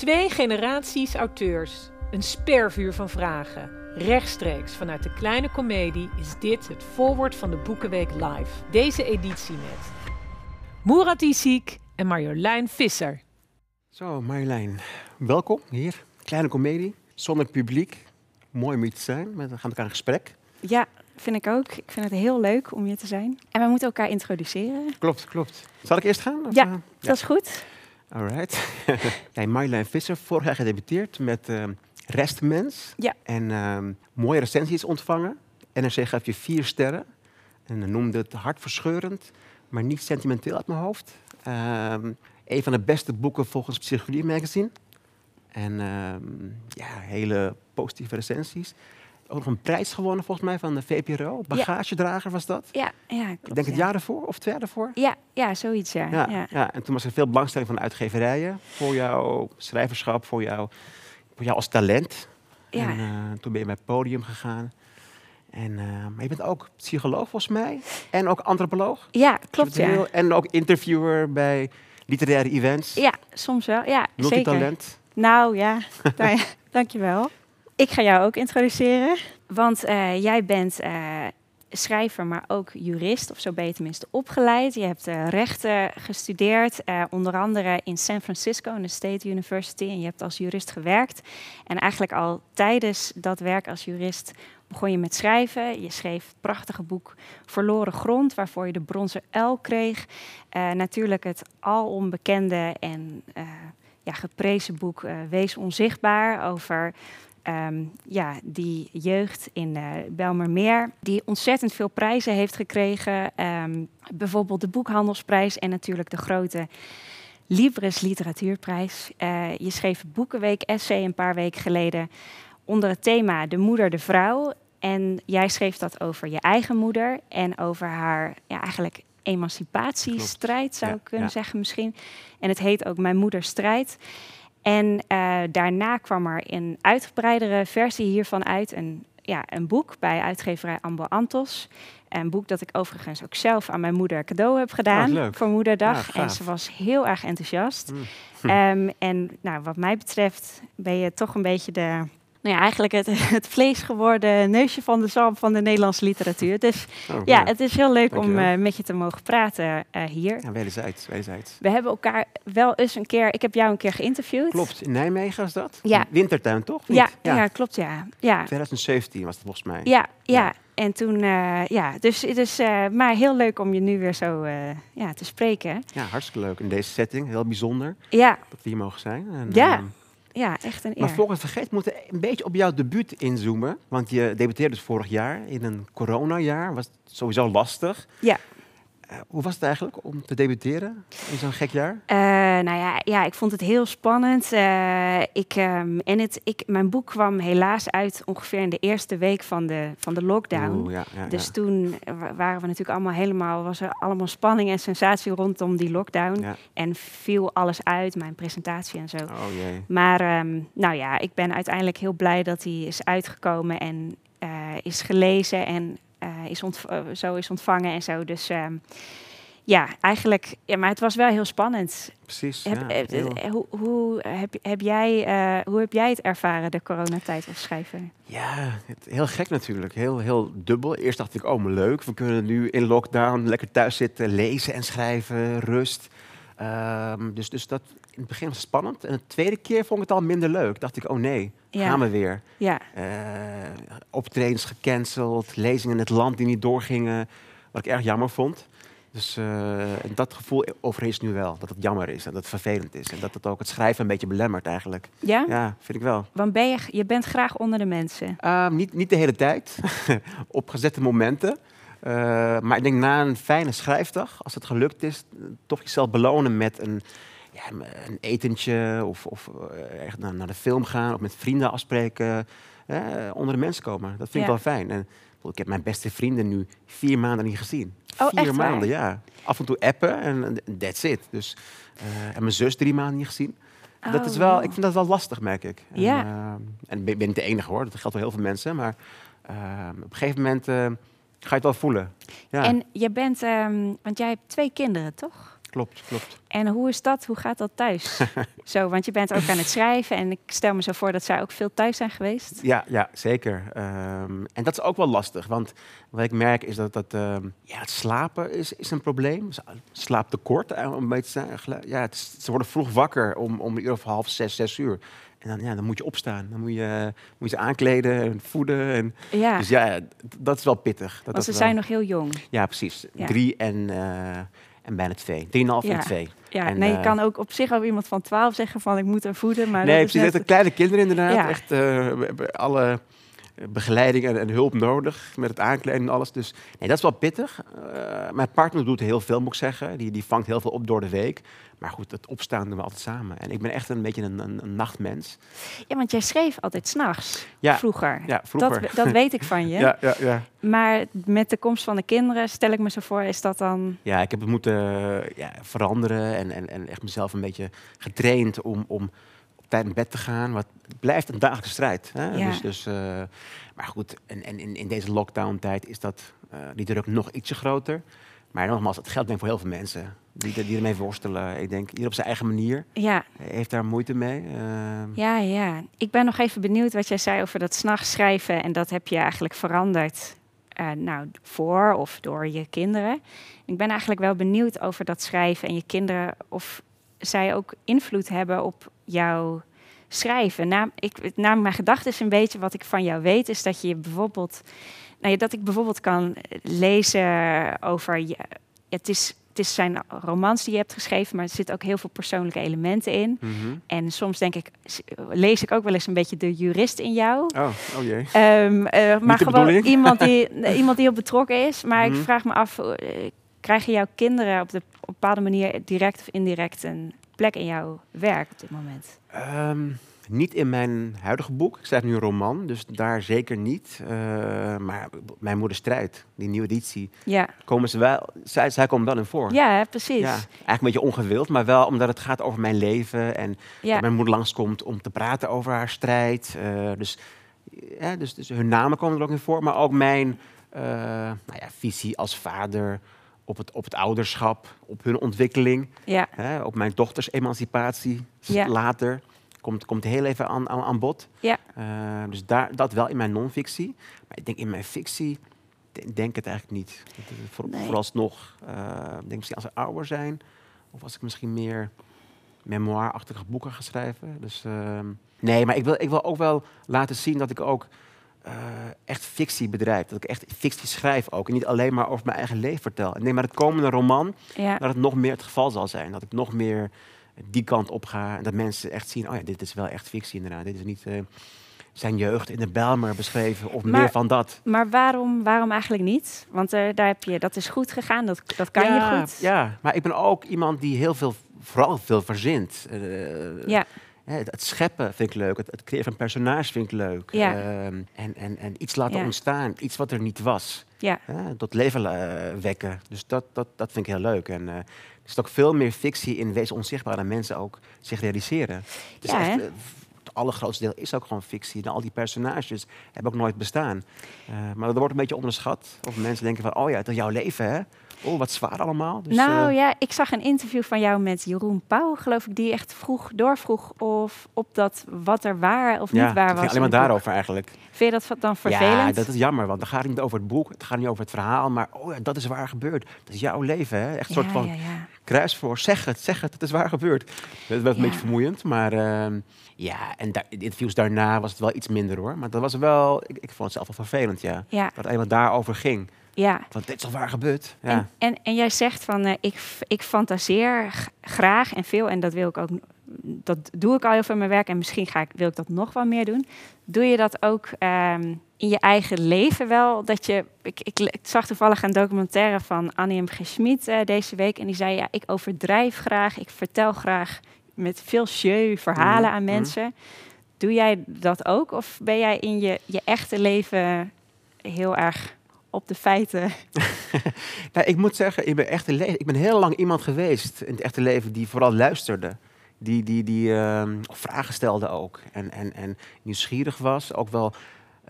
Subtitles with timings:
[0.00, 1.72] Twee generaties auteurs.
[2.10, 3.70] Een spervuur van vragen.
[3.94, 8.50] Rechtstreeks vanuit de kleine komedie is dit het voorwoord van de Boekenweek Live.
[8.70, 10.12] Deze editie met
[10.84, 13.22] Murat Isik en Marjolein Visser.
[13.90, 14.80] Zo, Marjolein,
[15.16, 16.04] welkom hier.
[16.22, 18.04] Kleine komedie, zonder publiek.
[18.50, 19.36] Mooi om hier te zijn.
[19.36, 20.34] We gaan elkaar in gesprek.
[20.60, 20.86] Ja,
[21.16, 21.72] vind ik ook.
[21.72, 23.38] Ik vind het heel leuk om hier te zijn.
[23.50, 24.94] En we moeten elkaar introduceren.
[24.98, 25.68] Klopt, klopt.
[25.82, 26.46] Zal ik eerst gaan?
[26.46, 27.64] Of, Ja, eh, Dat is goed.
[28.12, 28.58] Alright.
[29.32, 31.64] ja, Marjolein Visser, vorig jaar gedebuteerd met eh,
[32.06, 32.94] Restmens.
[32.96, 33.14] Ja.
[33.22, 35.38] En ehm, mooie recensies ontvangen.
[35.72, 37.04] NRC gaf je vier sterren.
[37.66, 39.30] En noemde het hartverscheurend,
[39.68, 41.14] maar niet sentimenteel uit mijn hoofd.
[41.42, 42.12] Ehm,
[42.44, 44.70] een van de beste boeken volgens Psychologie Magazine.
[45.48, 45.78] En
[46.68, 48.74] ja, hele positieve recensies.
[49.30, 51.42] Ook nog een prijs gewonnen volgens mij van de VPRO.
[51.48, 52.68] Bagagedrager was dat.
[52.72, 53.48] Ja, ja klopt.
[53.48, 53.84] Ik denk het ja.
[53.84, 54.90] jaar ervoor of twee jaar ervoor.
[54.94, 56.08] Ja, ja, zoiets, ja.
[56.10, 56.72] Ja, ja.
[56.72, 60.68] en toen was er veel belangstelling van uitgeverijen voor jouw schrijverschap, voor jou,
[61.34, 62.28] voor jou als talent.
[62.70, 62.88] Ja.
[62.88, 64.72] En eh, toen ben je bij het podium gegaan.
[65.50, 67.80] En, eh, maar je bent ook psycholoog volgens mij.
[68.10, 69.08] En ook antropoloog.
[69.10, 69.86] Ja, klopt, ja.
[69.88, 71.70] Heel- En ook interviewer bij
[72.06, 72.94] literaire events.
[72.94, 73.84] Ja, soms wel.
[73.84, 74.30] Ja, zeker.
[74.36, 74.98] Multitalent.
[75.14, 75.78] Nou ja,
[76.16, 77.30] nou ja, dankjewel.
[77.80, 81.26] Ik ga jou ook introduceren, want eh, jij bent eh,
[81.70, 84.74] schrijver, maar ook jurist, of zo tenminste opgeleid.
[84.74, 89.84] Je hebt eh, rechten gestudeerd, onder andere in San Francisco, in de State University.
[89.84, 91.20] En je hebt als jurist gewerkt.
[91.66, 94.32] En eigenlijk al tijdens dat werk als jurist
[94.66, 95.82] begon je met schrijven.
[95.82, 97.14] Je schreef het prachtige boek
[97.46, 100.06] Verloren Grond, waarvoor je de bronzen uil kreeg.
[100.74, 103.24] Natuurlijk het alom bekende en
[104.02, 106.94] ja, geprezen boek Wees Onzichtbaar over
[107.42, 113.36] ehm, ja, die jeugd in eh Belmermeer, die ontzettend veel prijzen heeft gekregen.
[113.36, 116.68] Ehm, bijvoorbeeld de Boekhandelsprijs en natuurlijk de grote
[117.46, 119.10] Libris Literatuurprijs.
[119.16, 122.10] Eh, je schreef Boekenweek essay een paar weken geleden
[122.64, 124.52] onder het thema De moeder, de vrouw.
[124.78, 130.90] En jij schreef dat over je eigen moeder en over haar ja, eigenlijk emancipatiestrijd, zou
[130.90, 131.32] Ja, ik kunnen ja.
[131.32, 131.94] zeggen misschien.
[132.40, 133.98] En het heet ook Mijn moeders strijd.
[134.62, 138.72] En eh, daarna kwam er een uitgebreidere versie hiervan uit.
[138.72, 141.68] Een, ja, een boek bij uitgeverij Ambo Antos.
[142.08, 145.34] Een boek dat ik overigens ook zelf aan mijn moeder cadeau heb gedaan leuk.
[145.34, 146.16] voor Moederdag.
[146.16, 147.92] Ah, en ze was heel erg enthousiast.
[147.92, 148.50] Mm.
[148.50, 152.04] Ehm, en nou, wat mij betreft ben je toch een beetje de,
[152.42, 153.06] nou ja, eigenlijk het,
[153.36, 156.58] het vlees geworden neusje van de zalm van de Nederlandse literatuur.
[156.58, 160.04] Dus Oh, ja, het is heel leuk om eh, met je te mogen praten eh,
[160.04, 160.38] hier.
[160.42, 161.56] Ja, wederzijds, wederzijds.
[161.60, 164.50] We hebben elkaar wel eens een keer, ik heb jou een keer geïnterviewd.
[164.50, 165.78] Klopt, in Nijmegen was dat?
[165.82, 166.04] Ja.
[166.10, 166.82] Wintertuin, toch?
[166.86, 167.16] Ja, niet?
[167.22, 167.46] ja.
[167.46, 168.06] klopt, ja.
[168.18, 169.80] Ja, 2017 was het volgens mij.
[169.84, 170.44] ja, ja.
[170.44, 170.52] Ja.
[170.74, 174.14] En toen, eh, ja, dus het is eh, maar heel leuk om je nu weer
[174.14, 174.46] zo
[174.92, 175.82] ja, te spreken.
[175.94, 177.28] Ja, hartstikke leuk in deze setting.
[177.28, 179.26] Heel bijzonder Ja, dat we hier mogen zijn.
[179.32, 179.84] En, Ja, ehm,
[180.32, 181.00] ja, echt een eer.
[181.00, 183.78] Maar volgens vergeet, we moeten een beetje op jouw debuut inzoomen.
[183.88, 186.74] Want je debuteerde dus vorig jaar in een coronajaar.
[186.74, 188.06] Was sowieso lastig.
[188.20, 188.38] Ja.
[189.10, 191.98] Eh, hoe was het eigenlijk om te debuteren in zo'n gek jaar?
[192.06, 192.16] Eh,
[192.64, 194.52] nou ja, ja, ik vond het heel spannend.
[194.52, 199.16] Eh, ik, ehm, en het, ik, mijn boek kwam helaas uit ongeveer in de eerste
[199.16, 200.76] week van de, van de lockdown.
[200.76, 201.50] Oeh, ja, ja, Dus ja.
[201.52, 205.90] toen wa- waren we natuurlijk allemaal helemaal, was er allemaal spanning en sensatie rondom die
[205.90, 206.44] lockdown.
[206.72, 209.16] En viel alles uit, mijn presentatie en zo.
[209.16, 209.84] Oh jee.
[209.88, 214.16] Maar ehm, nou ja, ik ben uiteindelijk heel blij dat hij is uitgekomen en
[214.82, 215.98] is gelezen en
[216.48, 218.24] is ontv- eh, zo is ontvangen en zo.
[218.24, 218.72] Dus ehm,
[219.64, 222.12] ja, eigenlijk, ja, maar het was wel heel spannend.
[222.24, 222.64] Precies.
[222.64, 226.20] Heb, ja, eh, heel- eh, hoe, hoe, heb, heb jij, eh, hoe heb jij het
[226.20, 228.00] ervaren, de coronatijd als schrijver?
[228.24, 228.54] Ja,
[228.86, 229.94] het, heel gek natuurlijk.
[229.94, 230.94] Heel, heel dubbel.
[230.96, 232.02] Eerst dacht ik, oh, maar leuk.
[232.04, 236.08] We kunnen nu in lockdown lekker thuis zitten, lezen en schrijven, rust.
[236.56, 239.04] Ehm, dus, dus dat in het begin was het spannend.
[239.04, 240.80] En de tweede keer vond ik het al minder leuk.
[240.80, 241.88] Dacht ik, oh nee, Ja.
[241.88, 242.40] gaan we weer.
[242.56, 243.04] Ja, Eh
[244.10, 247.28] optredens gecanceld, lezingen in het land die niet doorgingen.
[247.70, 248.68] Wat ik erg jammer vond.
[249.12, 249.84] Dus eh,
[250.14, 251.56] dat gevoel overheerst nu wel.
[251.58, 253.06] Dat het jammer is en dat het vervelend is.
[253.12, 255.08] En dat het ook het schrijven een beetje belemmert eigenlijk.
[255.18, 255.44] ja?
[255.48, 256.26] Ja, vind ik wel.
[256.32, 258.36] Want ben je, je bent graag onder de mensen.
[258.38, 259.78] Ehm, niet, niet de hele tijd,
[260.48, 261.58] op gezette momenten.
[262.00, 262.12] Eh,
[262.60, 265.24] maar ik denk na een fijne schrijfdag, als het gelukt is,
[265.66, 267.00] toch jezelf belonen met een,
[267.68, 271.70] ja, een etentje of, of eh, echt naar, naar de film gaan of met vrienden
[271.72, 272.46] afspreken.
[272.86, 274.10] eh, onder de mensen komen.
[274.18, 274.40] Dat vind Ja.
[274.40, 274.90] ik wel fijn.
[274.90, 275.08] En
[275.42, 277.94] ik heb mijn beste vrienden nu vier maanden niet gezien.
[278.18, 278.70] Oh, vier echt waar?
[278.70, 279.20] maanden, ja.
[279.44, 281.20] Af en toe appen en that's it.
[281.30, 281.56] Dus,
[281.96, 283.56] eh, en mijn zus drie maanden niet gezien.
[284.12, 284.64] dat is Oh, wel, wow.
[284.64, 285.82] ik vind dat wel lastig, merk ik.
[285.92, 286.24] En, Ja.
[286.86, 288.76] en ik ben, ben niet de enige hoor, dat geldt voor heel veel mensen.
[288.76, 288.94] Maar
[289.90, 290.74] op een gegeven moment ga
[291.48, 292.12] je het wel voelen.
[292.50, 292.64] Ja.
[292.64, 295.58] En je bent, ehm, want jij hebt twee kinderen, toch?
[295.70, 296.40] Klopt, klopt.
[296.46, 297.24] En hoe is dat?
[297.24, 298.20] Hoe gaat dat thuis?
[298.64, 301.24] zo, want je bent ook aan het schrijven en ik stel me zo voor dat
[301.24, 302.58] zij ook veel thuis zijn geweest.
[302.62, 303.62] Ja, ja zeker.
[303.72, 305.72] Ehm, en dat is ook wel lastig, want
[306.10, 309.48] wat ik merk is dat, dat ehm, ja, het slapen is, is een probleem.
[309.92, 311.46] Slaaptekort, eh, om een beetje
[311.86, 314.98] ja, het ze worden vroeg wakker om, om uur of half zes, zes uur.
[315.40, 316.46] En dan, ja, dan moet je opstaan.
[316.50, 318.92] Dan moet je, moet je ze aankleden en voeden.
[318.92, 319.58] En, ja.
[319.58, 320.00] Dus ja,
[320.38, 321.22] dat is wel pittig.
[321.24, 322.34] Dat, Want ze zijn nog heel jong.
[322.50, 323.06] Ja, precies.
[323.14, 324.38] Drie en, uh,
[324.82, 325.48] en bijna twee.
[325.50, 325.94] Drieënhalf ja.
[325.94, 326.28] en twee.
[326.48, 328.98] Ja, en, nee, je uh, kan ook op zich over iemand van twaalf zeggen van
[328.98, 329.70] ik moet hem voeden.
[329.70, 330.22] Maar nee, dat precies.
[330.22, 330.32] Net...
[330.32, 330.44] Net...
[330.44, 331.34] kleine kinderen inderdaad.
[331.34, 331.48] Ja.
[331.48, 332.12] Echt uh,
[332.52, 333.00] alle
[333.68, 336.32] begeleiding en, en, hulp nodig met het aankleden en alles.
[336.32, 337.62] Dus nee, dat is wel pittig.
[337.76, 339.98] Uh, mijn partner doet heel veel, moet ik zeggen.
[339.98, 341.40] Die, die vangt heel veel op door de week.
[341.78, 343.38] Maar goed, het opstaan doen we altijd samen.
[343.38, 345.38] En ik ben echt een beetje een, een, een nachtmens.
[345.88, 348.22] Ja, want jij schreef altijd s'nachts, ja, vroeger.
[348.26, 348.80] Ja, vroeger.
[348.80, 349.78] Dat, dat weet ik van je.
[349.78, 350.42] ja, ja, ja.
[350.60, 353.96] Maar met de komst van de kinderen, stel ik me zo voor, is dat dan...
[354.02, 354.74] Ja, ik heb het moeten
[355.36, 358.84] ja, veranderen en, en, en echt mezelf een beetje getraind om...
[358.88, 359.10] om
[359.70, 360.52] tijd in bed te gaan.
[360.52, 360.66] Wat
[361.00, 362.10] blijft een dagelijkse strijd.
[362.14, 362.36] Hè?
[362.36, 362.46] Ja.
[362.46, 362.94] Dus, dus, uh,
[363.74, 367.54] maar goed, en, en in, in deze lockdown-tijd is dat uh, die druk nog ietsje
[367.54, 368.02] groter.
[368.50, 371.60] Maar nogmaals, het geldt denk voor heel veel mensen die, die ermee worstelen.
[371.60, 373.24] Ik denk, ieder op zijn eigen manier ja.
[373.42, 374.42] heeft daar moeite mee.
[374.42, 375.84] Uh, ja, ja.
[375.96, 378.62] Ik ben nog even benieuwd wat jij zei over dat s'nachts schrijven.
[378.62, 380.38] En dat heb je eigenlijk veranderd.
[380.80, 383.20] Uh, nou, voor of door je kinderen.
[383.64, 386.34] Ik ben eigenlijk wel benieuwd over dat schrijven en je kinderen.
[386.48, 386.82] Of
[387.18, 389.62] zij ook invloed hebben op jouw
[390.08, 390.68] schrijven.
[390.68, 393.80] Naam, ik, namelijk mijn gedachte is een beetje wat ik van jou weet, is dat
[393.80, 394.60] je bijvoorbeeld,
[395.20, 398.36] nou ja, dat ik bijvoorbeeld kan lezen over je.
[398.88, 401.98] Het is, het is zijn romans die je hebt geschreven, maar er zitten ook heel
[401.98, 403.38] veel persoonlijke elementen in.
[403.40, 403.80] mm -hmm.
[403.86, 404.70] En soms denk ik,
[405.28, 407.50] lees ik ook wel eens een beetje de jurist in jou.
[407.56, 408.64] Oh, oh jee.
[408.64, 411.84] Um, uh, maar gewoon iemand die, iemand die op betrokken is.
[411.84, 412.16] Maar Mhm.
[412.16, 412.94] ik vraag me af, uh,
[413.60, 417.64] krijgen jouw kinderen op, de, op een bepaalde manier direct of indirect een plek in
[417.64, 419.18] jouw werk op dit moment?
[419.68, 419.98] Um,
[420.28, 421.78] niet in mijn huidige boek.
[421.78, 424.00] Ik schrijf nu een roman, dus daar zeker niet.
[424.02, 424.08] Uh,
[424.76, 425.08] maar
[425.38, 429.24] mijn moeder strijd, die nieuwe editie, Ja, komen ze wel, zij, zij komen wel in
[429.24, 429.52] voor.
[429.52, 430.20] ja hè, precies.
[430.20, 433.36] Ja, eigenlijk een beetje ongewild, maar wel omdat het gaat over mijn leven.
[433.36, 433.92] En Ja.
[433.92, 436.56] dat mijn moeder langskomt om te praten over haar strijd.
[436.62, 437.18] Uh, dus,
[438.00, 439.62] ja, dus, dus hun namen komen er ook in voor.
[439.62, 440.38] Maar ook mijn
[440.76, 443.00] uh, nou ja, visie als vader
[443.50, 445.88] op het, op het ouderschap, op hun ontwikkeling.
[446.04, 448.68] Ja, Hè, op mijn dochters emancipatie Ja.
[448.68, 449.20] later.
[449.60, 451.28] Komt, komt heel even aan, aan, aan bod.
[451.40, 451.58] Ja.
[451.78, 453.94] Uh, dus daar, dat wel in mijn non-fictie.
[454.28, 455.38] Maar ik denk in mijn fictie,
[456.14, 457.02] denk, het eigenlijk niet.
[457.50, 457.84] Voor, Nee.
[457.84, 460.40] Vooralsnog, uh, denk misschien als ze ouder zijn.
[460.90, 461.90] Of als ik misschien meer
[462.62, 464.36] memoirachtige boeken ga schrijven.
[464.40, 464.98] Dus uh,
[465.40, 467.86] nee, maar ik wil, ik wil ook wel laten zien dat ik ook
[468.46, 468.52] uh,
[469.04, 470.06] echt fictie bedrijf.
[470.06, 471.48] Dat ik echt fictie schrijf ook.
[471.48, 473.16] En niet alleen maar over mijn eigen leven vertel.
[473.18, 474.78] Nee, maar het komende roman, ja.
[474.78, 476.12] dat het nog meer het geval zal zijn.
[476.12, 476.90] Dat ik nog meer
[477.50, 478.36] die kant op ga.
[478.36, 480.64] En dat mensen echt zien, oh ja, dit is wel echt fictie inderdaad.
[480.64, 481.20] Dit is niet uh,
[481.92, 484.60] zijn jeugd in de Bijlmer beschreven of Maar- meer van dat.
[484.64, 486.46] Maar waarom, waarom eigenlijk niet?
[486.50, 489.38] Want eh, daar heb je, dat is goed gegaan, dat, dat kan ja, je goed.
[489.40, 492.86] Ja, maar ik ben ook iemand die heel veel, vooral veel verzint.
[492.92, 493.84] Uh, Ja.
[494.24, 495.56] Het, scheppen vind ik leuk.
[495.56, 497.30] Het, het creëren van personages vind ik leuk.
[497.32, 497.54] Ja.
[497.54, 499.24] Uh, en, en, en iets laten Ja.
[499.24, 499.74] ontstaan.
[499.78, 500.84] Iets wat er niet was.
[500.98, 501.20] Ja.
[501.56, 503.00] Tot leven uh, wekken.
[503.08, 504.48] Dus dat, dat, dat vind ik heel leuk.
[504.48, 504.84] En uh, er
[505.24, 508.76] zit ook veel meer fictie in Wees Onzichtbaar dan mensen ook zich realiseren.
[509.14, 509.64] Het is Ja, echt, uh,
[510.24, 511.82] het allergrootste deel is ook gewoon fictie.
[511.82, 514.02] En al die personages hebben ook nooit bestaan.
[514.74, 515.98] Maar dat wordt een beetje onderschat.
[516.08, 517.80] Of mensen denken van, oh ja, het is jouw leven, hè?
[518.22, 519.22] Oh, wat zwaar allemaal.
[519.22, 522.54] Dus, nou uh, ja, ik zag een interview van jou met Jeroen Pauw, geloof ik,
[522.56, 526.52] die echt vroeg doorvroeg of op dat wat er waar of ja, niet waar het
[526.52, 526.60] was.
[526.60, 527.70] ging alleen maar daarover eigenlijk.
[527.90, 528.90] Vind je dat dan vervelend?
[528.92, 531.06] Ja, dat is jammer, want dan gaat het niet over het boek, het gaat niet
[531.06, 533.06] over het verhaal, maar oh ja, dat is waar gebeurd.
[533.24, 534.14] Dat is jouw leven, hè?
[534.16, 535.06] Echt een soort Ja, van ja, ja.
[535.24, 537.30] kruis voor, zeg het, zeg het, het is waar gebeurd.
[537.68, 538.06] Dat was een Ja.
[538.06, 539.26] beetje vermoeiend, maar uh,
[539.76, 542.38] ja, en de interviews daarna was het wel iets minder hoor.
[542.38, 544.64] Maar dat was wel, ik, ik vond het zelf wel vervelend, ja.
[544.68, 546.10] Ja, Dat het alleen maar daarover ging.
[546.34, 546.60] Ja.
[546.70, 547.76] Want dit is al waar gebeurd.
[547.82, 547.90] Ja.
[547.90, 549.54] En, en, en jij zegt van uh, ik,
[549.86, 552.68] ik fantaseer graag en veel en dat wil ik ook,
[553.22, 555.56] dat doe ik al heel veel in mijn werk en misschien ga ik, wil ik
[555.56, 556.46] dat nog wel meer doen.
[556.84, 560.04] Doe je dat ook um, in je eigen leven wel?
[560.04, 563.26] Dat je, ik, ik, ik, zag toevallig een documentaire van Annie M.
[563.26, 563.38] G.
[563.42, 567.40] Schmid uh, deze week en die zei ja, ik overdrijf graag, ik vertel graag
[567.74, 569.84] met veel jeu verhalen mm, aan mensen.
[569.84, 569.94] Mm.
[570.56, 574.12] Doe jij dat ook of ben jij in je, je echte leven
[574.62, 575.38] heel erg
[575.70, 576.52] op de feiten.
[577.72, 580.82] nou, ik moet zeggen, mijn echte leven, ik ben heel lang iemand geweest in het
[580.82, 582.36] echte leven die vooral luisterde.
[582.78, 585.20] Die, die, die uh, vragen stelde ook.
[585.32, 587.52] En, en, en nieuwsgierig was, ook wel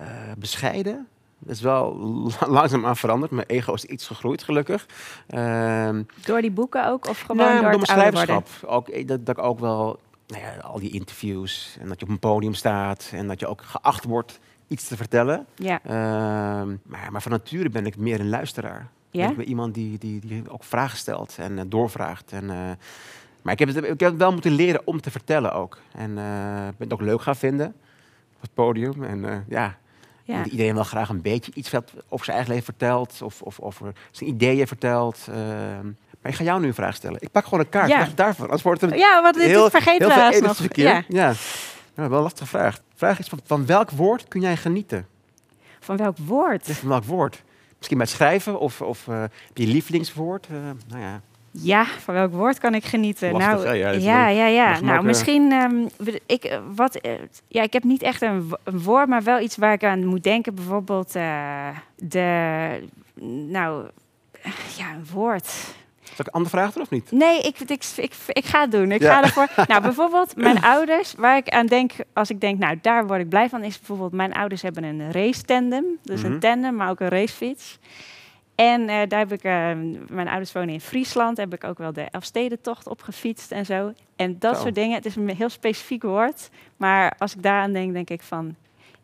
[0.01, 0.07] uh,
[0.39, 1.07] bescheiden.
[1.39, 1.97] Dat is wel
[2.59, 3.31] langzaam aan veranderd.
[3.31, 4.87] Mijn ego is iets gegroeid, gelukkig.
[5.27, 7.09] Ehm, Door die boeken ook?
[7.09, 8.49] Of gewoon nou, door, mijn schrijverschap.
[8.67, 12.07] Ook, eh, dat, dat ik ook wel, nou ja, al die interviews en dat je
[12.07, 14.41] op een podium staat en dat je ook geacht wordt
[14.71, 15.47] iets te vertellen.
[15.55, 15.81] Ja.
[15.83, 18.89] Ehm, maar, maar van nature ben ik meer een luisteraar.
[19.11, 19.29] Ja?
[19.29, 22.33] Ik ben iemand die, die, die ook vragen stelt en eh, doorvraagt.
[22.33, 22.57] En, eh,
[23.43, 25.79] maar ik heb, het, ik heb het wel moeten leren om te vertellen ook.
[25.93, 27.67] En eh, ik ben het ook leuk gaan vinden
[28.35, 29.05] op het podium.
[29.05, 29.77] En ja,
[30.25, 30.45] ja.
[30.45, 31.75] iedereen wel graag een beetje iets
[32.09, 33.23] over zijn eigen leven vertelt.
[33.23, 35.27] Of, of over zijn ideeën vertelt.
[35.29, 35.87] Ehm,
[36.23, 37.21] maar ik ga jou nu een vraag stellen.
[37.21, 37.89] Ik pak gewoon een kaart.
[37.89, 38.09] Ja.
[38.15, 38.45] Daarvan.
[38.45, 40.85] Anders wordt het een Ja, wat dit heel, vergeten heel we veel edelsverkeer.
[40.85, 41.05] Ja.
[41.09, 41.33] Ja.
[42.01, 42.77] Ja, wel een lastige vraag.
[42.77, 45.07] De vraag is, van, van welk woord kun jij genieten?
[45.81, 46.67] Van welk woord?
[46.67, 47.43] Ja, Van welk woord?
[47.77, 50.47] Misschien bij het schrijven of, of heb je lievelingswoord?
[50.47, 50.57] Eh,
[50.89, 51.21] nou ja.
[51.51, 53.33] Ja, van welk woord kan ik genieten?
[53.33, 53.91] Lastig, nou, hè?
[53.91, 55.49] Ja, ja, ja, Nou, misschien,
[55.97, 57.01] we- ik, eh, wat,
[57.49, 60.25] ja, ik heb niet echt een, een woord, maar wel iets waar ik aan moet
[60.25, 60.55] denken.
[60.55, 61.13] Bijvoorbeeld
[61.97, 62.81] de,
[63.49, 63.87] nou,
[64.77, 65.75] ja, een woord.
[66.11, 67.11] Zal ik een andere vraag of niet?
[67.13, 68.93] Nee, ik, ik, ik, ik ga het doen.
[68.93, 69.15] Ik Ja.
[69.15, 69.49] ga ervoor.
[69.69, 73.29] nou, bijvoorbeeld mijn ouders, waar ik aan denk als ik denk, nou, daar word ik
[73.29, 76.33] blij van, is bijvoorbeeld mijn ouders hebben een race tandem, dus Mhm.
[76.33, 77.79] een tandem, maar ook een racefiets.
[78.55, 79.53] En eh, daar heb ik, eh,
[80.09, 83.93] mijn ouders wonen in Friesland, heb ik ook wel de Elfstedentocht op gefietst en zo.
[84.17, 84.63] En dat Zo.
[84.63, 84.95] soort dingen.
[84.95, 88.55] Het is een heel specifiek woord, maar als ik daaraan denk, denk ik van,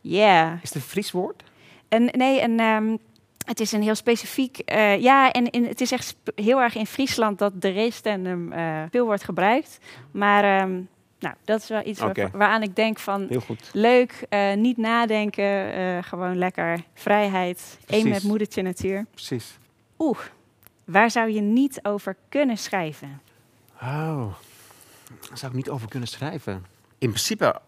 [0.00, 0.52] yeah.
[0.62, 1.42] Is het een Fries woord?
[1.88, 2.96] En nee, en, ehm,
[3.46, 4.58] het is een heel specifiek.
[4.58, 8.52] eh, ja, en in, het is echt heel erg in Friesland dat de race tandem
[8.52, 9.78] eh, veel wordt gebruikt.
[10.10, 10.80] Maar ehm,
[11.18, 13.70] nou, dat is wel iets waar- waaraan ik denk van Heel goed.
[13.72, 19.06] leuk, eh, niet nadenken, eh, gewoon lekker vrijheid, één met moedertje natuur.
[19.10, 19.58] Precies.
[19.98, 20.18] Oeh,
[20.84, 23.20] waar zou je niet over kunnen schrijven?
[23.82, 24.26] Oh,
[25.28, 26.64] daar zou ik niet over kunnen schrijven.
[26.98, 27.60] In principe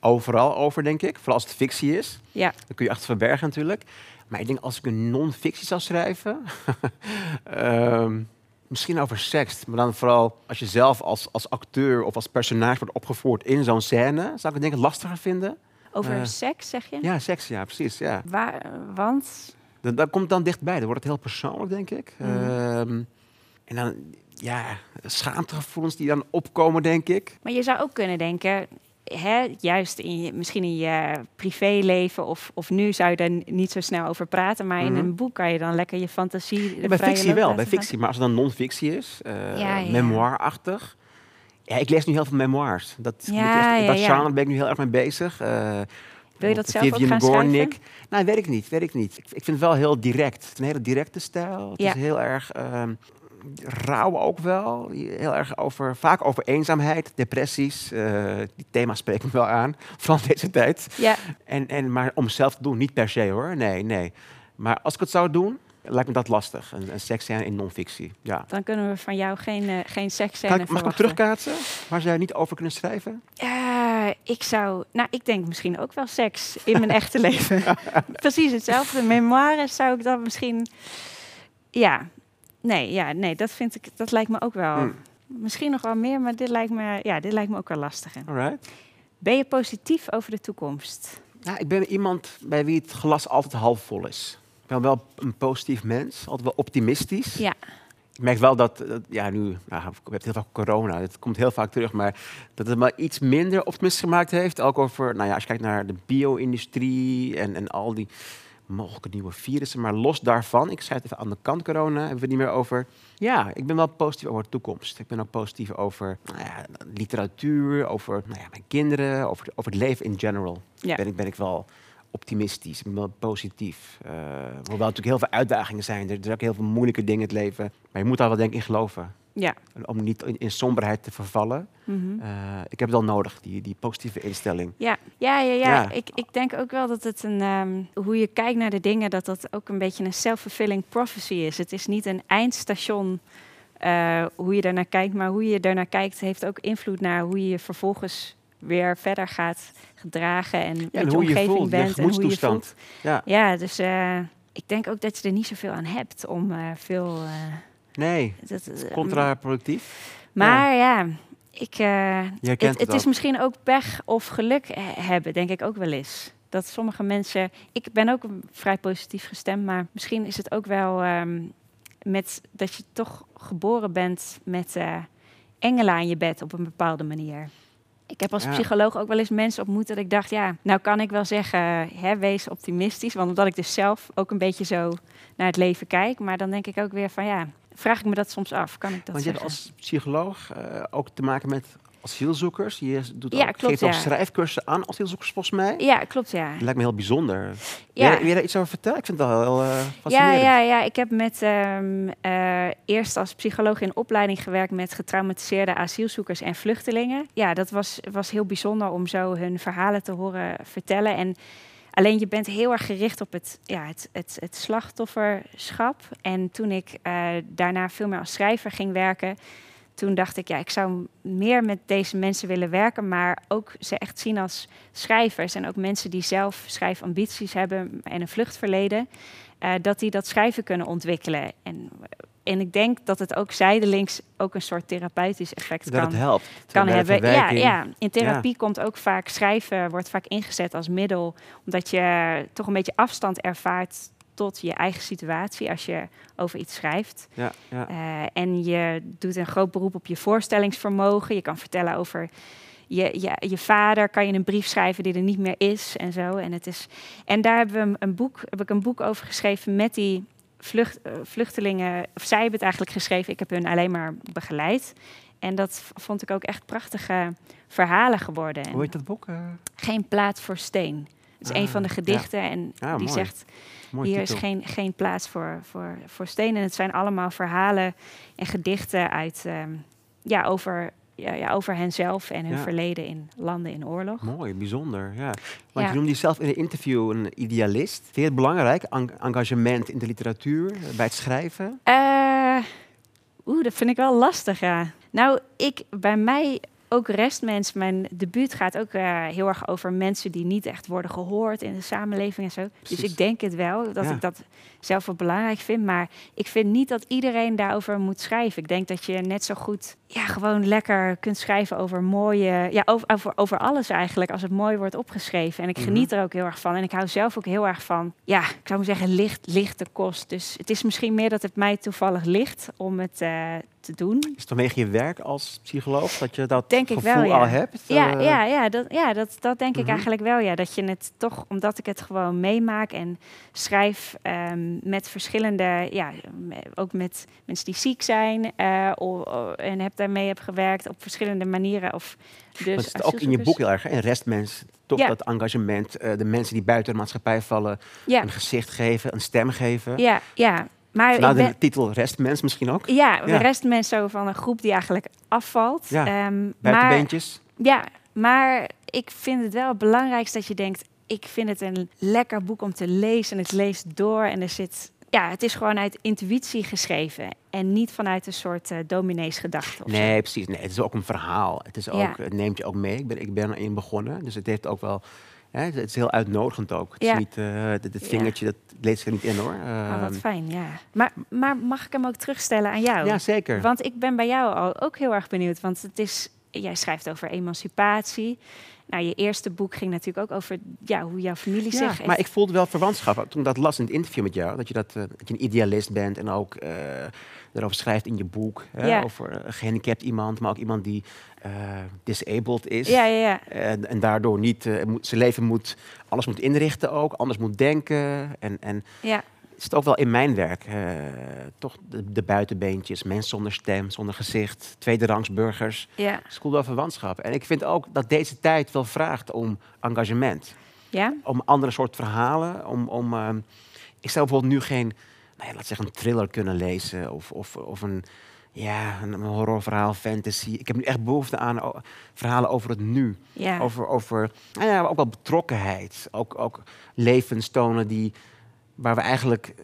[0.00, 1.16] overal over, denk ik.
[1.16, 2.20] Vooral als het fictie is.
[2.32, 3.82] Ja, Dan kun je achter verbergen natuurlijk.
[4.28, 6.42] Maar ik denk als ik een non-fictie zou schrijven...
[7.44, 8.22] ehm,
[8.66, 9.64] misschien over seks.
[9.64, 13.64] Maar dan vooral als je zelf als, als acteur of als personage wordt opgevoerd in
[13.64, 14.22] zo'n scène...
[14.22, 15.56] zou ik het denk ik lastiger vinden.
[15.92, 16.98] over Eh, seks zeg je?
[17.02, 17.98] Ja, seks, ja, precies.
[17.98, 18.22] Ja.
[18.24, 20.76] Waar, want Dat, dat komt dan dichtbij.
[20.76, 22.12] Dan wordt het heel persoonlijk, denk ik.
[22.16, 22.30] Mhm.
[22.30, 23.02] Ehm,
[23.64, 23.94] en dan,
[24.28, 24.64] ja,
[25.02, 27.38] schaamtegevoelens die dan opkomen, denk ik.
[27.42, 28.66] Maar je zou ook kunnen denken,
[29.04, 33.70] hè, juist in je, misschien in je privéleven of, of nu zou je daar niet
[33.70, 35.00] zo snel over praten, maar in Mhm.
[35.00, 36.80] een boek kan je dan lekker je fantasie.
[36.80, 37.98] Ja, bij fictie wel, bij fictie.
[37.98, 39.90] Maar als het dan non-fictie is, eh Ja, ja.
[39.90, 40.96] memoirachtig.
[41.62, 42.94] Ja, ik lees nu heel veel memoirs.
[42.98, 44.14] Dat, ik Ja, echt, ja, dat ja.
[44.16, 45.40] genre ben ik nu heel erg mee bezig.
[45.40, 45.80] Eh,
[46.36, 47.72] Wil je dat zelf Vivian ook gaan Gornick.
[47.72, 48.06] schrijven?
[48.10, 49.12] Nou, weet ik niet, weet ik niet.
[49.18, 50.42] Ik, ik vind het wel heel direct.
[50.44, 51.70] Het is een hele directe stijl.
[51.70, 51.94] Het Ja.
[51.94, 52.94] is heel erg ehm,
[53.64, 54.88] rauw ook wel.
[54.92, 57.92] Heel erg over, vaak over eenzaamheid, depressies.
[57.92, 59.76] Eh, die thema's spreken me wel aan,
[60.08, 60.86] in deze tijd.
[60.96, 63.56] Ja, En, en, maar om zelf te doen, niet per se hoor.
[63.56, 64.12] Nee, nee.
[64.56, 66.72] Maar als ik het zou doen, lijkt me dat lastig.
[66.72, 68.12] Een, een seksscène in non-fictie.
[68.22, 68.44] Ja.
[68.48, 71.04] dan kunnen we van jou geen, eh geen seksscène ik, mag ik verwachten.
[71.04, 71.52] terugkaatsen?
[71.88, 73.22] Waar zou je niet over kunnen schrijven?
[73.36, 77.62] Eh, ik zou, nou, ik denk misschien ook wel seks in mijn echte leven.
[78.12, 79.02] Precies hetzelfde.
[79.02, 80.66] Memoires zou ik dan misschien,
[81.70, 82.08] ja,
[82.64, 84.76] nee, ja, nee, dat vind ik, dat lijkt me ook wel.
[84.76, 84.94] Hmm.
[85.26, 87.88] Misschien nog wel meer, maar dit lijkt me, ja, dit lijkt me ook wel.
[88.26, 88.68] Alright.
[89.18, 91.20] Ben je positief over de toekomst?
[91.42, 94.38] Nou, ik ben iemand bij wie het glas altijd half vol is.
[94.62, 97.34] Ik ben wel een positief mens, altijd wel optimistisch.
[97.34, 97.54] Ja.
[98.12, 101.36] Ik merk wel dat, dat- ja, nu, nou, we hebben heel vaak corona, het komt
[101.36, 102.20] heel vaak terug, maar
[102.54, 104.60] dat het me iets minder optimistisch gemaakt heeft.
[104.60, 108.08] Ook over, nou ja, als je kijkt naar de bio-industrie en, en al die
[108.66, 109.80] mogelijke nieuwe virussen.
[109.80, 112.38] Maar los daarvan, ik schrijf het even aan de kant corona, hebben we het niet
[112.38, 112.86] meer over.
[113.14, 114.98] Ja, ik ben wel positief over de toekomst.
[114.98, 119.72] Ik ben ook positief over nou ja, literatuur, over nou ja, mijn kinderen, over, over
[119.72, 120.62] het leven in general.
[120.74, 120.94] Ja.
[120.94, 121.66] Ben, ik, ben ik wel
[122.10, 123.98] optimistisch, ik ben wel positief.
[124.02, 124.12] Eh
[124.54, 126.08] hoewel natuurlijk heel veel uitdagingen zijn.
[126.08, 127.72] Er, er zijn ook heel veel moeilijke dingen in het leven.
[127.92, 129.14] Maar je moet daar wel denk ik in geloven.
[129.34, 129.54] Ja.
[129.84, 131.68] Om niet in, in somberheid te vervallen.
[131.84, 132.20] Mhm.
[132.20, 134.72] Eh, ik heb het wel nodig, die, die positieve instelling.
[134.76, 135.68] Ja, ja, ja, ja.
[135.68, 135.90] Ja.
[135.90, 139.10] Ik, ik denk ook wel dat het een, ehm, hoe je kijkt naar de dingen,
[139.10, 141.58] dat dat ook een beetje een self-fulfilling prophecy is.
[141.58, 143.20] Het is niet een eindstation
[143.72, 147.48] eh, hoe je daarnaar kijkt, maar hoe je daarnaar kijkt heeft ook invloed naar hoe
[147.48, 151.76] je vervolgens weer verder gaat gedragen en Ja, met je hoe je omgeving voelt, je
[151.76, 152.74] bent en hoe je voelt.
[153.00, 154.18] Ja, Ja, dus eh,
[154.52, 157.18] ik denk ook dat je er niet zoveel aan hebt om veel.
[157.94, 160.16] Nee, dat, eh, contraproductief.
[160.32, 161.06] maar ja,
[161.50, 161.84] ik, Je
[162.40, 165.92] het, het het is misschien ook pech of geluk he- hebben, denk ik ook wel
[165.92, 166.32] eens.
[166.48, 167.50] Dat sommige mensen.
[167.72, 168.22] Ik ben ook
[168.52, 171.42] vrij positief gestemd, maar misschien is het ook wel ehm,
[172.02, 174.96] met dat je toch geboren bent met eh,
[175.58, 177.48] engelen aan je bed op een bepaalde manier.
[178.06, 178.50] Ik heb als Ja.
[178.50, 181.88] psycholoog ook wel eens mensen ontmoet dat ik dacht, ja, nou kan ik wel zeggen,
[181.94, 183.14] hè, wees optimistisch.
[183.14, 184.92] Want omdat ik dus zelf ook een beetje zo
[185.36, 186.18] naar het leven kijk.
[186.18, 188.78] Maar dan denk ik ook weer van, ja, vraag ik me dat soms af.
[188.78, 191.66] Kan ik dat Want je hebt als psycholoog eh, ook te maken met
[192.04, 192.78] asielzoekers.
[192.78, 193.98] Je doet Ja, ook, klopt, geeft ook ja.
[193.98, 195.74] schrijfcursussen aan asielzoekers volgens mij.
[195.78, 196.52] Ja, klopt, ja.
[196.52, 197.50] Dat lijkt me heel bijzonder.
[197.92, 198.18] Ja.
[198.18, 198.98] Wil, je, daar iets over vertellen?
[198.98, 200.42] Ik vind het wel heel eh, Ja, fascinerend.
[200.42, 205.74] ja, ja, ik heb met, ehm, eh, eerst als psycholoog in opleiding gewerkt met getraumatiseerde
[205.74, 207.28] asielzoekers en vluchtelingen.
[207.32, 211.16] Ja, dat was, was heel bijzonder om zo hun verhalen te horen vertellen.
[211.16, 211.34] En
[211.94, 215.96] alleen je bent heel erg gericht op het, ja, het, het, het slachtofferschap.
[216.20, 219.36] En toen ik eh, daarna veel meer als schrijver ging werken,
[219.94, 223.98] toen dacht ik, ja, ik zou meer met deze mensen willen werken, maar ook ze
[223.98, 229.08] echt zien als schrijvers en ook mensen die zelf schrijfambities hebben en een vluchtverleden,
[229.58, 231.52] eh, dat die dat schrijven kunnen ontwikkelen.
[231.62, 231.90] En,
[232.42, 236.18] en ik denk dat het ook zijdelings ook een soort therapeutisch effect Dat kan, het
[236.18, 236.48] helpt.
[236.72, 237.30] kan hebben.
[237.30, 241.34] Ja, ja, in therapie komt ook vaak schrijven, wordt vaak ingezet als middel,
[241.66, 243.96] omdat je toch een beetje afstand ervaart
[244.34, 247.28] tot je eigen situatie als je over iets schrijft.
[247.34, 247.88] Ja, ja.
[247.88, 251.34] Eh, en je doet een groot beroep op je voorstellingsvermogen.
[251.34, 252.28] Je kan vertellen over
[252.86, 256.12] je, je, je vader, kan je een brief schrijven die er niet meer is en
[256.12, 256.36] zo.
[256.36, 256.86] En, het is,
[257.24, 260.24] en daar hebben we een, een boek, heb ik een boek over geschreven met die
[260.58, 262.06] vlucht, eh, vluchtelingen.
[262.14, 264.92] Of zij hebben het eigenlijk geschreven, ik heb hun alleen maar begeleid.
[265.38, 267.32] En dat vond ik ook echt prachtige
[267.68, 268.62] verhalen geworden.
[268.64, 269.24] En Hoe heet dat boek?
[269.28, 269.36] Eh,
[269.74, 271.08] Geen plaats voor steen.
[271.38, 271.94] Het is Ah, een van de ja.
[271.94, 273.18] gedichten en Ah, die mooi.
[273.18, 273.44] zegt
[273.94, 274.34] mooi hier titel.
[274.34, 276.62] is geen, geen plaats voor, voor, voor stenen.
[276.62, 277.94] Het zijn allemaal verhalen
[278.36, 279.70] en gedichten uit, ehm,
[280.22, 282.62] ja, over, ja, ja, over henzelf en hun Ja.
[282.62, 284.22] verleden in landen in oorlog.
[284.22, 285.12] Mooi, bijzonder.
[285.16, 285.30] Ja.
[285.72, 288.00] Want je noemde jezelf in een interview een idealist.
[288.02, 291.80] Vind je het belangrijk, en- engagement in de literatuur, eh, bij het schrijven?
[291.82, 292.56] Eh,
[293.46, 294.90] Oeh, dat vind ik wel lastig, ja.
[295.10, 300.32] Nou, ik, bij mij ook restmens, mijn debuut gaat ook eh, heel erg over mensen
[300.32, 302.68] die niet echt worden gehoord in de samenleving en zo.
[302.88, 304.10] Dus ik denk het wel, dat Ja.
[304.10, 304.42] ik dat
[304.80, 305.84] zelf wel belangrijk vind.
[305.84, 308.62] Maar ik vind niet dat iedereen daarover moet schrijven.
[308.62, 312.68] Ik denk dat je net zo goed ja, gewoon lekker kunt schrijven over mooie...
[312.70, 315.62] Ja, over, over, over alles eigenlijk, als het mooi wordt opgeschreven.
[315.62, 315.84] En ik Mhm.
[315.86, 316.74] geniet er ook heel erg van.
[316.74, 319.86] En ik hou zelf ook heel erg van, ja, ik zou maar zeggen, licht, lichte
[319.92, 320.28] kost.
[320.28, 323.54] Dus het is misschien meer dat het mij toevallig ligt om het eh,
[323.84, 324.16] te doen.
[324.18, 327.38] Is het vanwege je werk als psycholoog dat je dat Denk ik gevoel wel, ja.
[327.38, 327.80] al hebt?
[327.86, 329.90] Ja, Eh, ja, ja, dat, ja dat, dat denk ik Mhm.
[329.92, 330.38] eigenlijk wel.
[330.38, 330.54] Ja.
[330.54, 333.18] Dat je het toch, omdat ik het gewoon meemaak en
[333.52, 336.10] schrijf ehm, met verschillende, ja,
[336.74, 340.96] ook met mensen die ziek zijn eh, o- o- en heb daarmee heb gewerkt op
[340.98, 341.94] verschillende manieren.
[341.94, 342.16] Of
[342.64, 344.62] dus ook in je boek heel erg, een restmens.
[344.86, 345.08] Toch Ja.
[345.08, 349.20] dat engagement, eh, de mensen die buiten de maatschappij vallen, Ja, een gezicht geven, een
[349.20, 349.98] stem geven.
[349.98, 350.66] ja, ja.
[350.94, 352.86] Maar ben, de titel restmens misschien ook.
[352.86, 353.36] ja, de Ja.
[353.38, 355.86] rest mensen zo van een groep die eigenlijk afvalt.
[355.88, 357.06] Ja, Ehm, maar.
[357.56, 360.84] Ja, maar ik vind het wel het belangrijkste dat je denkt...
[361.06, 364.24] ik vind het een lekker boek om te lezen en het leest door.
[364.24, 364.92] En er zit...
[365.10, 367.28] Ja, het is gewoon uit intuïtie geschreven.
[367.50, 369.82] En niet vanuit een soort eh domineesgedachte.
[369.86, 369.96] zo.
[369.98, 370.46] Nee, precies.
[370.46, 371.60] Nee, het is ook een verhaal.
[371.64, 372.14] Het, is ook, Ja.
[372.16, 372.96] het neemt je ook mee.
[372.98, 375.02] Ik ben, ik ben erin begonnen, dus het heeft ook wel...
[375.54, 376.92] Hè, het is heel uitnodigend ook.
[376.92, 377.12] Het Ja.
[377.12, 377.78] is niet, eh Ja.
[377.92, 379.54] vingertje, dat leest er niet in hoor.
[379.54, 380.66] Oh, wat Ehm, fijn, ja.
[380.92, 383.06] Maar, maar mag ik hem ook terugstellen aan jou?
[383.06, 383.60] ja, zeker.
[383.60, 385.60] Want ik ben bij jou al ook heel erg benieuwd.
[385.60, 388.38] Want het is, jij schrijft over emancipatie.
[388.86, 392.06] Nou, je eerste boek ging natuurlijk ook over ja, hoe jouw familie Ja, zich...
[392.06, 393.30] maar ik voelde wel verwantschap.
[393.30, 395.44] Toen dat las in het interview met jou, dat je, dat, eh, dat je een
[395.44, 396.70] idealist bent en ook eh,
[397.54, 398.64] erover schrijft in je boek.
[398.70, 399.02] Hè, Ja.
[399.02, 401.04] Over een gehandicapt iemand, maar ook iemand die
[401.42, 401.50] eh,
[402.04, 402.88] disabled is.
[402.88, 403.48] Ja, ja, ja.
[403.48, 405.76] En, en daardoor niet eh, moet, zijn leven moet,
[406.08, 408.30] alles moet inrichten ook, anders moet denken.
[408.38, 409.22] En, en ja.
[409.56, 410.64] is het ook wel in mijn werk.
[410.64, 410.74] eh,
[411.58, 415.88] toch de, de buitenbeentjes, mensen zonder stem, zonder gezicht, tweederangs burgers.
[415.94, 416.20] ja.
[416.42, 417.18] Wel verwantschap.
[417.18, 420.54] En ik vind ook dat deze tijd wel vraagt om engagement
[420.94, 421.14] ja?
[421.22, 422.66] om andere soort verhalen.
[422.66, 423.36] Om, om, ehm,
[424.00, 424.92] ik zou bijvoorbeeld nu geen,
[425.54, 428.04] laat zeggen, een thriller kunnen lezen of, of, of een,
[428.52, 430.50] ja, een horrorverhaal, fantasy.
[430.50, 431.80] Ik heb nu echt behoefte aan o-
[432.14, 433.16] verhalen over het nu.
[433.32, 433.58] Ja.
[433.58, 436.08] Over, over nou ja, ook wel betrokkenheid.
[436.10, 436.62] Ook, ook
[436.94, 438.12] levens tonen die,
[438.74, 439.54] waar we eigenlijk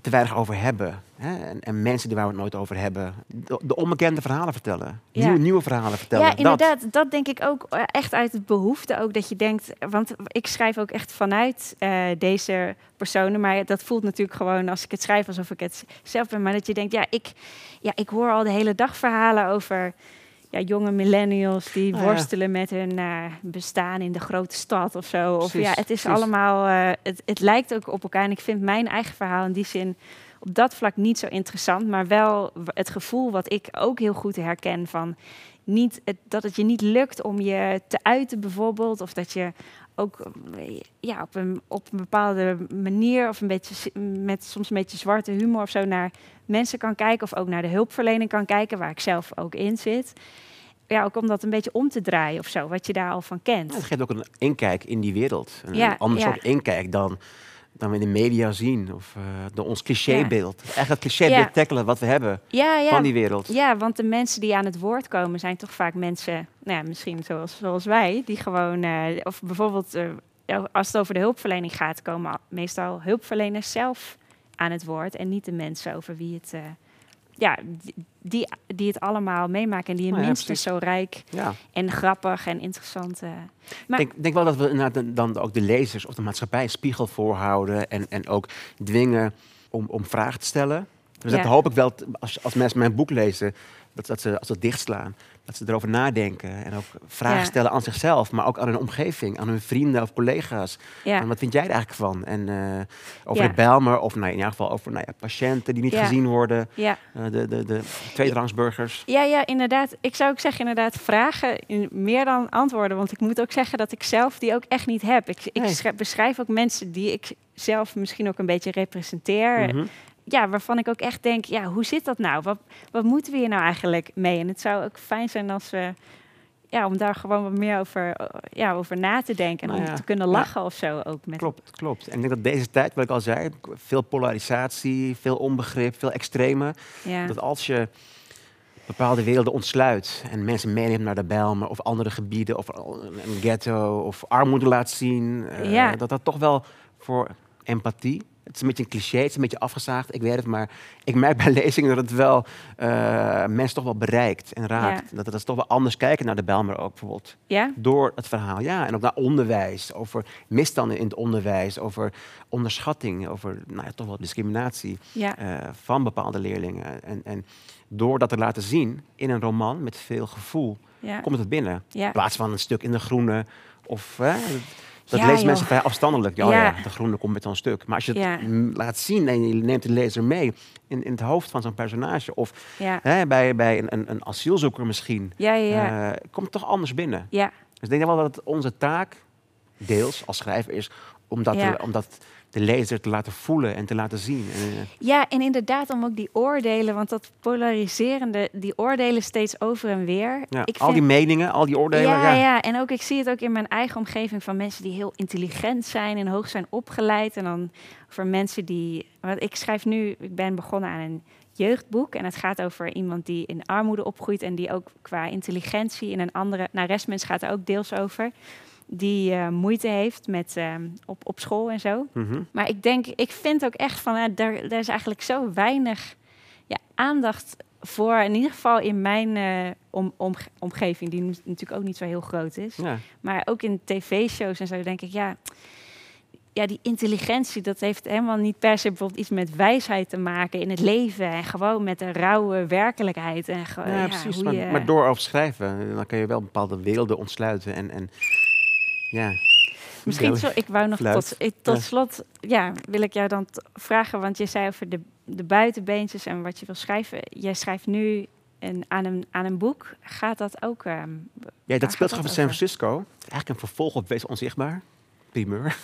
[0.00, 1.02] te weinig over hebben.
[1.16, 1.44] Hè?
[1.44, 3.14] En, en mensen die waar we het nooit over hebben.
[3.26, 5.00] De, de onbekende verhalen vertellen.
[5.10, 5.24] Ja.
[5.24, 6.26] Nieuwe, nieuwe verhalen vertellen.
[6.26, 6.92] Ja, inderdaad.
[6.92, 7.10] Dat.
[7.10, 9.00] denk ik ook eh, echt uit het behoefte.
[9.00, 13.40] Ook dat je denkt, want ik schrijf ook echt vanuit eh, deze personen.
[13.40, 16.42] Maar dat voelt natuurlijk gewoon als ik het schrijf alsof ik het zelf ben.
[16.42, 17.32] Maar dat je denkt, ja, ik,
[17.80, 19.94] ja, ik hoor al de hele dag verhalen over
[20.50, 22.06] ja, jonge millennials die Ah, ja.
[22.06, 25.36] worstelen met hun eh, bestaan in de grote stad of zo.
[25.36, 26.06] Of ja, het is precies.
[26.06, 28.24] allemaal, eh, het, het lijkt ook op elkaar.
[28.24, 29.96] En ik vind mijn eigen verhaal in die zin
[30.38, 34.36] op dat vlak niet zo interessant, maar wel het gevoel wat ik ook heel goed
[34.36, 35.16] herken van
[35.64, 39.00] niet, het, dat het je niet lukt om je te uiten bijvoorbeeld.
[39.00, 39.52] Of dat je
[39.96, 40.30] ook
[41.00, 45.30] ja, op, een, op een bepaalde manier of een beetje met soms een beetje zwarte
[45.30, 46.10] humor of zo naar
[46.44, 47.26] mensen kan kijken.
[47.26, 50.12] Of ook naar de hulpverlening kan kijken, waar ik zelf ook in zit.
[50.86, 53.22] Ja, ook om dat een beetje om te draaien of zo, wat je daar al
[53.22, 53.70] van kent.
[53.70, 55.62] Ja, het geeft ook een inkijk in die wereld.
[55.64, 57.18] Een ja, ander soort inkijk dan
[57.78, 58.94] dan we in de media zien.
[58.94, 59.22] Of uh,
[59.54, 60.62] de, ons clichébeeld.
[60.64, 60.74] Ja.
[60.74, 62.40] Echt het clichébeeld tackelen wat we hebben
[62.88, 63.48] van die wereld.
[63.48, 66.88] Ja, want de mensen die aan het woord komen zijn toch vaak mensen, nou ja,
[66.88, 71.76] misschien zoals, zoals wij, die gewoon, uh, of bijvoorbeeld uh, als het over de hulpverlening
[71.76, 74.16] gaat, komen meestal hulpverleners zelf
[74.54, 76.54] aan het woord en niet de mensen over wie het
[77.38, 77.58] ja,
[78.22, 81.54] die, die het allemaal meemaken en die oh minstens zo rijk ja.
[81.72, 83.22] en grappig en interessant.
[83.22, 83.30] Uh.
[83.86, 86.70] Maar ik denk, denk wel dat we dan ook de lezers of de maatschappij een
[86.70, 88.48] spiegel voorhouden en, en ook
[88.84, 89.34] dwingen
[89.70, 90.86] om, om vragen te stellen.
[91.18, 93.54] Dus dat hoop ik wel, als, als mensen mijn boek lezen,
[93.92, 95.16] dat, dat ze als ze dichtslaan,
[95.46, 99.38] dat ze erover nadenken en ook vragen stellen aan zichzelf, maar ook aan hun omgeving,
[99.38, 100.78] aan hun vrienden of collega's.
[101.04, 101.20] Ja.
[101.20, 102.24] En wat vind jij er eigenlijk van?
[102.24, 102.80] En uh,
[103.24, 106.26] over de Belmer, of nou, in ieder geval over nou ja, patiënten die niet gezien
[106.26, 107.80] worden, uh, de, de, de
[108.14, 109.02] tweederangsburgers.
[109.06, 109.96] Ja, ja, inderdaad.
[110.00, 111.58] Ik zou ook zeggen, inderdaad, vragen
[111.90, 112.96] meer dan antwoorden.
[112.96, 115.28] Want ik moet ook zeggen dat ik zelf die ook echt niet heb.
[115.28, 119.74] Ik, ik beschrijf ook mensen die ik zelf misschien ook een beetje representeer.
[119.74, 119.86] Mhm
[120.28, 122.42] ja, waarvan ik ook echt denk, ja, hoe zit dat nou?
[122.42, 122.58] Wat,
[122.90, 124.38] wat moeten we hier nou eigenlijk mee?
[124.38, 125.94] En het zou ook fijn zijn als we,
[126.66, 128.16] ja, om daar gewoon wat meer over,
[128.50, 131.26] ja, over na te denken en nou om te kunnen lachen of zo ook.
[131.26, 132.08] Met klopt, klopt.
[132.08, 136.12] En ik denk dat deze tijd, wat ik al zei, veel polarisatie, veel onbegrip, veel
[136.12, 136.74] extreme.
[137.02, 137.26] Ja.
[137.26, 137.88] Dat als je
[138.86, 144.00] bepaalde werelden ontsluit en mensen meeneemt naar de Bijlmer of andere gebieden of een ghetto
[144.00, 146.64] of armoede laat zien, uh, dat dat toch wel
[146.98, 147.28] voor
[147.62, 150.46] empathie het is een beetje een cliché, het is een beetje afgezaagd, ik weet het,
[150.46, 150.70] maar
[151.04, 152.44] ik merk bij lezingen dat het wel
[152.78, 152.86] uh,
[153.46, 155.16] mensen toch wel bereikt en raakt.
[155.16, 157.36] Dat, dat is toch wel anders kijken naar de Belmer ook bijvoorbeeld.
[157.46, 157.72] Ja?
[157.76, 158.86] Door het verhaal, ja.
[158.86, 162.12] En ook naar onderwijs, over misstanden in het onderwijs, over
[162.48, 165.38] onderschatting, over nou ja, toch wel discriminatie ja.
[165.38, 167.02] uh, van bepaalde leerlingen.
[167.02, 167.46] En, en
[167.88, 170.78] door dat te laten zien in een roman met veel gevoel,
[171.22, 171.84] komt het binnen.
[171.92, 173.46] In plaats van een stuk in de groene
[173.86, 174.20] of...
[175.06, 176.36] Dat ja, lezen mensen vrij afstandelijk.
[176.36, 176.74] Ja, ja.
[176.82, 177.86] de groene komt met zo'n stuk.
[177.86, 180.52] Maar als je het laat zien en je neemt de lezer mee
[180.88, 182.34] in, in het hoofd van zo'n personage.
[182.34, 185.32] Of hè, bij, bij een, een, een, asielzoeker misschien.
[185.38, 187.26] Uh, komt het toch anders binnen.
[187.30, 187.46] Ja.
[187.46, 189.24] Dus ik denk wel dat het onze taak,
[189.76, 190.90] deels als schrijver, is
[191.28, 192.18] om dat, te, om dat
[192.50, 194.46] de lezer te laten voelen en te laten zien.
[194.52, 194.60] Eh,
[194.98, 200.04] ja, en inderdaad om ook die oordelen, want dat polariserende, die oordelen steeds over en
[200.04, 200.44] weer.
[200.48, 202.08] Ja, ik al die meningen, al die oordelen.
[202.10, 204.82] Ja, ja, ja, en ook ik zie het ook in mijn eigen omgeving van mensen
[204.82, 207.36] die heel intelligent zijn en hoog zijn opgeleid.
[207.36, 207.70] En dan
[208.08, 212.14] voor mensen die, wat ik schrijf nu, ik ben begonnen aan een jeugdboek.
[212.14, 216.20] En het gaat over iemand die in armoede opgroeit en die ook qua intelligentie in
[216.20, 216.68] een andere.
[216.72, 218.30] Nou, restmens gaat er ook deels over
[218.86, 220.74] die uh, moeite heeft met uh,
[221.06, 222.06] op, op school en zo.
[222.12, 222.42] Mhm.
[222.50, 226.16] Maar ik denk, ik vind ook echt van, uh, daar, daar is eigenlijk zo weinig
[226.66, 231.82] ja, aandacht voor, in ieder geval in mijn uh, om, om, omgeving, die natuurlijk ook
[231.82, 232.76] niet zo heel groot is.
[232.76, 232.98] Ja.
[233.20, 235.36] Maar ook in tv-shows en zo denk ik, ja,
[236.56, 240.60] ja, die intelligentie, dat heeft helemaal niet per se bijvoorbeeld iets met wijsheid te maken
[240.60, 241.30] in het leven.
[241.30, 243.48] En gewoon met de rauwe werkelijkheid.
[243.48, 244.42] En ja, ja, precies.
[244.42, 248.10] Maar, door over schrijven, dan kan je wel bepaalde werelden ontsluiten en, en
[249.16, 249.32] ja.
[250.04, 254.38] Misschien zo, ik wou nog tot, tot slot, ja, wil ik jou dan vragen, want
[254.38, 257.18] je zei over de, de buitenbeentjes en wat je wil schrijven.
[257.22, 258.26] Jij schrijft nu
[258.58, 259.94] een, aan, een, aan een boek.
[260.00, 260.84] Gaat dat ook?
[260.84, 261.28] Um,
[261.64, 263.04] ja, dat speelt zich af in San Francisco.
[263.18, 264.82] Eigenlijk een vervolg op Wees Onzichtbaar.
[265.30, 265.76] Primeur.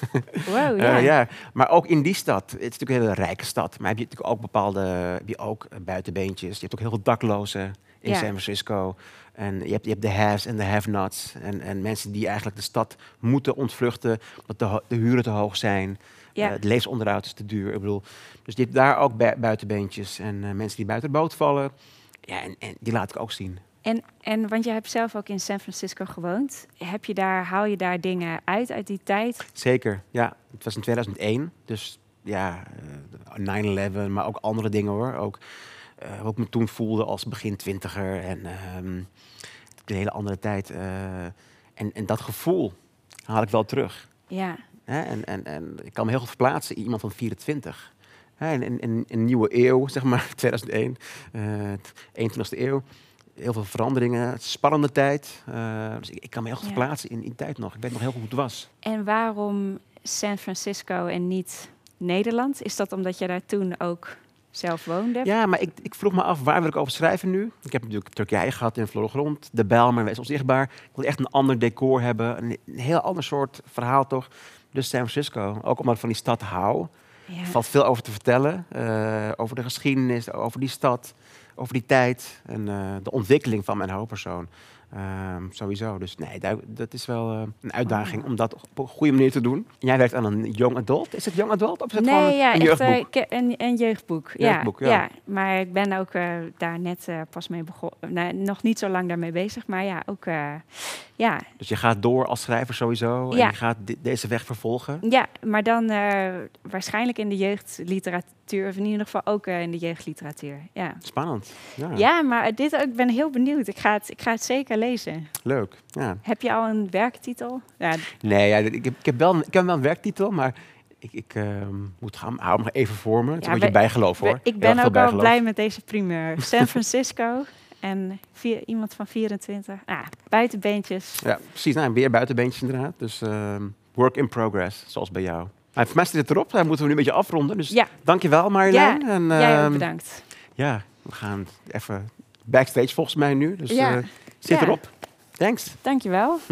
[0.46, 0.98] Wow, ja.
[0.98, 1.28] Uh, ja.
[1.52, 4.04] Maar ook in die stad, het is natuurlijk een hele rijke stad, maar heb je
[4.04, 6.54] natuurlijk ook bepaalde heb je ook buitenbeentjes.
[6.54, 8.96] Je hebt ook heel veel daklozen in San Francisco.
[9.32, 11.34] En je hebt, je hebt de haves en de have-nots.
[11.42, 15.56] En, en mensen die eigenlijk de stad moeten ontvluchten omdat de, de huren te hoog
[15.56, 15.98] zijn.
[16.32, 16.46] Ja.
[16.46, 17.74] Uh, het levensonderhoud is te duur.
[17.74, 18.02] Ik bedoel,
[18.42, 21.70] dus je hebt daar ook buitenbeentjes en uh, mensen die buiten de boot vallen.
[22.20, 23.58] Ja, en, en die laat ik ook zien.
[23.82, 26.66] En, en want je hebt zelf ook in San Francisco gewoond.
[26.76, 29.46] Heb je daar, haal je daar dingen uit uit die tijd?
[29.52, 30.36] Zeker, ja.
[30.50, 32.62] Het was in 2001, dus ja,
[33.38, 35.14] uh, eh, 9-11, maar ook andere dingen hoor.
[35.14, 35.38] Ook
[36.02, 38.20] uh, hoe ik me toen voelde als begin twintiger.
[38.20, 39.06] En um,
[39.84, 40.70] een hele andere tijd.
[40.70, 41.24] Uh,
[41.74, 42.72] en, en dat gevoel
[43.24, 44.08] haal ik wel terug.
[44.26, 44.56] Ja.
[44.84, 47.92] En, en, en ik kan me heel goed verplaatsen in iemand van 24.
[48.38, 50.96] In, een nieuwe eeuw, zeg maar, 2001,
[51.32, 51.72] uh,
[52.30, 52.82] 21ste eeuw.
[53.34, 55.42] Heel veel veranderingen, spannende tijd.
[55.48, 57.74] Uh, dus ik, ik, kan me heel goed verplaatsen in, in tijd nog.
[57.74, 58.70] Ik weet nog heel goed hoe het was.
[58.78, 62.62] En waarom San Francisco en niet Nederland?
[62.62, 64.16] Is dat omdat je daar toen ook
[64.56, 65.20] zelf woonde.
[65.24, 67.52] Ja, maar ik, ik vroeg me af, waar wil ik over schrijven nu?
[67.62, 70.62] Ik heb natuurlijk Turkije gehad in Grond, De Bijlmer, Wees Onzichtbaar.
[70.62, 74.28] Ik wil echt een ander decor hebben, een, een heel ander soort verhaal toch.
[74.70, 76.86] Dus San Francisco, ook omdat ik van die stad hou.
[77.24, 77.40] Ja.
[77.40, 81.14] Er valt veel over te vertellen, eh, over de geschiedenis, over die stad,
[81.54, 84.48] over die tijd en eh, de ontwikkeling van mijn hoofdpersoon.
[84.96, 85.98] Ehm, sowieso.
[85.98, 89.31] Dus nee, dat, dat is wel eh, een uitdaging om dat op een goede manier
[89.31, 89.66] te doen.
[89.78, 91.14] Jij werkt aan een young adult.
[91.14, 93.11] Is het young adult of is het Nee, gewoon ja, een echt eh, jeugdboek?
[93.12, 94.31] ke- een, een jeugdboek.
[94.37, 95.09] Jeugdboek, ja, ja.
[95.24, 98.12] maar ik ben ook eh, daar net pas mee begonnen.
[98.12, 100.24] Nee, nog niet zo lang daarmee bezig, maar ja, ook
[101.16, 103.46] ja, Dus je gaat door als schrijver sowieso en Ja.
[103.48, 104.98] je gaat deze weg vervolgen.
[105.09, 105.87] ja, maar dan
[106.70, 110.61] waarschijnlijk in de jeugdliteratuur, of in ieder geval ook eh, in de jeugdliteratuur.
[110.72, 110.94] Ja.
[110.98, 111.52] Spannend.
[111.74, 113.68] Ja, Ja, maar dit ook, ik ben heel benieuwd.
[113.68, 115.28] Ik ga, het, ik ga het zeker lezen.
[115.42, 115.74] leuk.
[115.87, 116.16] Ja.
[116.22, 117.61] Heb je al een werktitel?
[117.78, 120.55] Ja, Nee, ja, ik, heb, ik, heb wel, een- ik heb wel een werktitel, maar
[120.98, 123.31] ik, ik ehm, moet gaan, hou even voor me.
[123.33, 124.40] Het is Ja, een beetje bijgeloof hoor.
[124.42, 126.42] ik ben ook wel blij met deze primeur.
[126.42, 127.44] San Francisco
[127.81, 129.74] en vier, iemand van 24.
[129.87, 131.18] Ah, buitenbeentjes.
[131.24, 131.74] Ja, precies.
[131.74, 132.94] Nou, weer buitenbeentjes inderdaad.
[132.96, 133.62] Dus ehm,
[133.94, 135.46] work in progress, zoals bij jou.
[135.74, 136.50] Maar voor mij zit het erop.
[136.50, 137.56] Dan moeten we nu een beetje afronden.
[137.56, 139.08] Dus Ja, dankjewel Marjolein.
[139.08, 140.22] en, jij ook ehm, bedankt.
[140.54, 142.08] Ja, we gaan even
[142.44, 143.56] backstage volgens mij nu.
[143.56, 143.96] Dus Ja.
[143.96, 144.02] eh,
[144.38, 144.62] zit Ja.
[144.64, 144.90] erop.
[145.30, 145.74] Thanks.
[145.82, 146.38] Dankjewel.